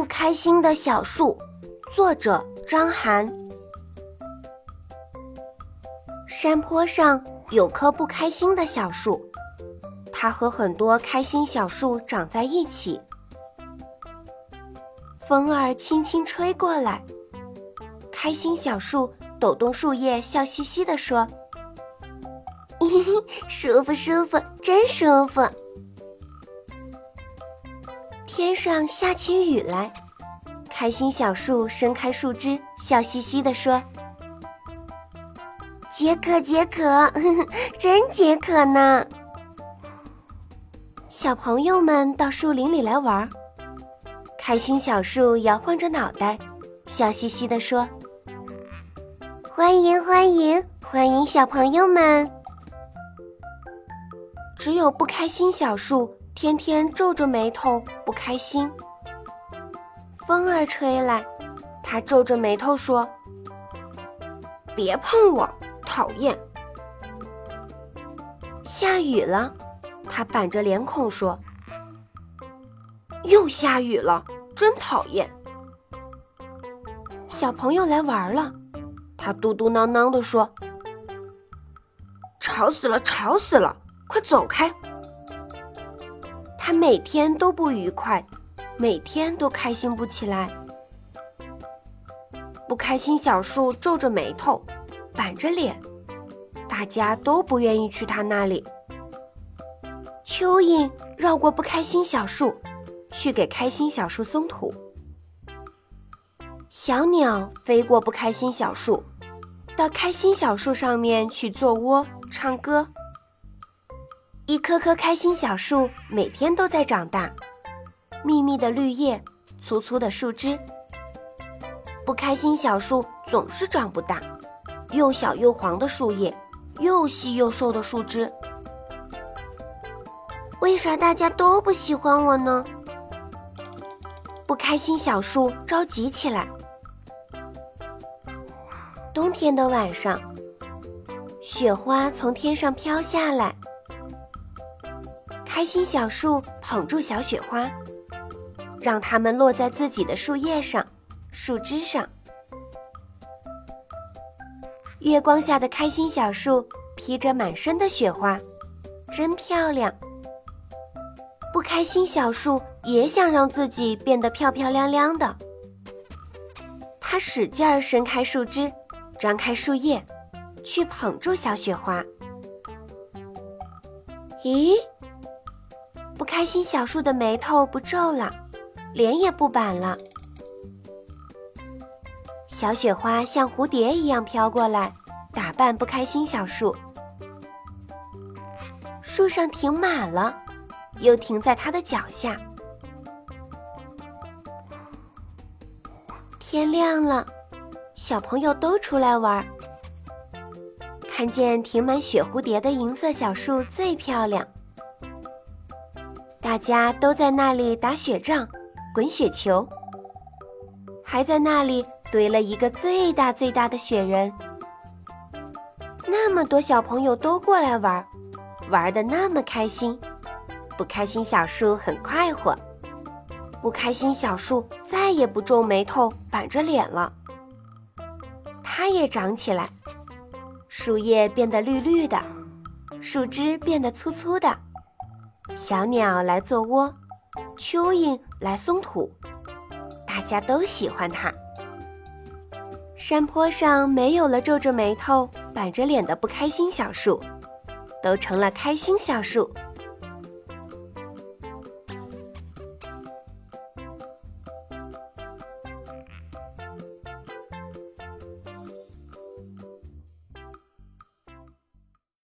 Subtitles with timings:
[0.00, 1.36] 不开心的小树，
[1.94, 3.30] 作者张涵。
[6.26, 9.20] 山坡上有棵不开心的小树，
[10.10, 12.98] 它和很多开心小树长在一起。
[15.28, 17.04] 风儿轻轻吹过来，
[18.10, 21.26] 开心小树抖动树叶，笑嘻嘻地说
[22.80, 23.12] ：“嘿嘿，
[23.50, 25.42] 舒服舒服，真舒服。”
[28.32, 29.92] 天上下起雨来，
[30.70, 33.82] 开心小树伸开树枝，笑嘻嘻地说
[35.90, 39.04] ：“解渴解渴，呵呵， 真解渴呢！”
[41.10, 43.28] 小朋友们到树林里来玩，
[44.38, 46.38] 开心小树摇晃着脑袋，
[46.86, 47.86] 笑嘻嘻地说
[49.50, 52.30] ：“欢迎欢迎欢迎小朋友们！”
[54.56, 56.08] 只有不开心小树。
[56.40, 58.72] 天天皱着眉头，不开心。
[60.26, 61.22] 风儿吹来，
[61.82, 63.06] 他皱着眉头说
[64.74, 65.46] ：“别碰我，
[65.82, 66.34] 讨厌。”
[68.64, 69.54] 下雨了，
[70.08, 71.38] 他板着脸孔说
[73.24, 74.24] ：“又下雨了，
[74.56, 75.30] 真讨厌。”
[77.28, 78.50] 小朋友来玩了，
[79.14, 80.50] 他嘟嘟囔囔地说
[82.40, 83.76] ：“吵死了，吵死了，
[84.08, 84.72] 快走开！”
[86.70, 88.24] 他每天都不愉快，
[88.78, 90.48] 每天都开心不起来。
[92.68, 94.64] 不开心小树皱着眉头，
[95.12, 95.76] 板着脸，
[96.68, 98.64] 大家都不愿意去他那里。
[100.24, 102.54] 蚯蚓绕过不开心小树，
[103.10, 104.72] 去给开心小树松土。
[106.68, 109.02] 小鸟飞过不开心小树，
[109.74, 112.86] 到开心小树上面去做窝、唱歌。
[114.50, 117.30] 一棵棵开心小树每天都在长大，
[118.24, 119.22] 密密的绿叶，
[119.62, 120.58] 粗粗的树枝。
[122.04, 124.20] 不开心小树总是长不大，
[124.90, 126.34] 又小又黄的树叶，
[126.80, 128.28] 又细又瘦的树枝。
[130.60, 132.64] 为啥大家都不喜欢我呢？
[134.48, 136.48] 不开心小树着急起来。
[139.14, 140.20] 冬天的晚上，
[141.40, 143.54] 雪花从天上飘下来。
[145.60, 147.70] 开心小树捧住小雪花，
[148.80, 150.82] 让它们落在自己的树叶上、
[151.32, 152.08] 树枝上。
[155.00, 156.66] 月光下的开心小树
[156.96, 158.40] 披着满身的雪花，
[159.12, 159.92] 真漂亮。
[161.52, 165.36] 不开心小树也想让自己变得漂漂亮亮的，
[166.98, 168.72] 它使劲儿伸开树枝，
[169.18, 170.02] 张开树叶，
[170.64, 172.02] 去捧住小雪花。
[174.42, 174.74] 咦？
[176.20, 178.30] 不开心小树的眉头不皱了，
[178.92, 179.96] 脸也不板了。
[182.46, 184.92] 小雪花像蝴蝶一样飘过来，
[185.32, 186.76] 打扮不开心小树。
[189.00, 190.36] 树上停满了，
[190.98, 192.36] 又停在它的脚下。
[196.38, 197.24] 天亮了，
[197.94, 199.42] 小朋友都出来玩。
[201.08, 204.46] 看见停满雪蝴蝶的银色小树最漂亮。
[206.42, 208.48] 大家都在那里打雪仗、
[208.94, 209.68] 滚雪球，
[211.04, 214.32] 还在那里堆了一个最大最大的雪人。
[216.06, 218.04] 那么多小朋友都过来玩，
[218.70, 219.98] 玩的那么开心。
[220.78, 222.56] 不开心小树很快活，
[223.60, 227.12] 不开心小树再也不皱眉头、板着脸了。
[228.62, 229.68] 它也长起来，
[230.68, 232.18] 树叶变得绿绿的，
[233.02, 234.56] 树枝变得粗粗的。
[235.56, 236.92] 小鸟来做窝，
[237.56, 239.10] 蚯蚓来松土，
[240.06, 241.32] 大家都喜欢它。
[242.96, 247.20] 山坡上没有了皱着眉头、板着脸的不开心小树，
[248.02, 249.50] 都成了开心小树。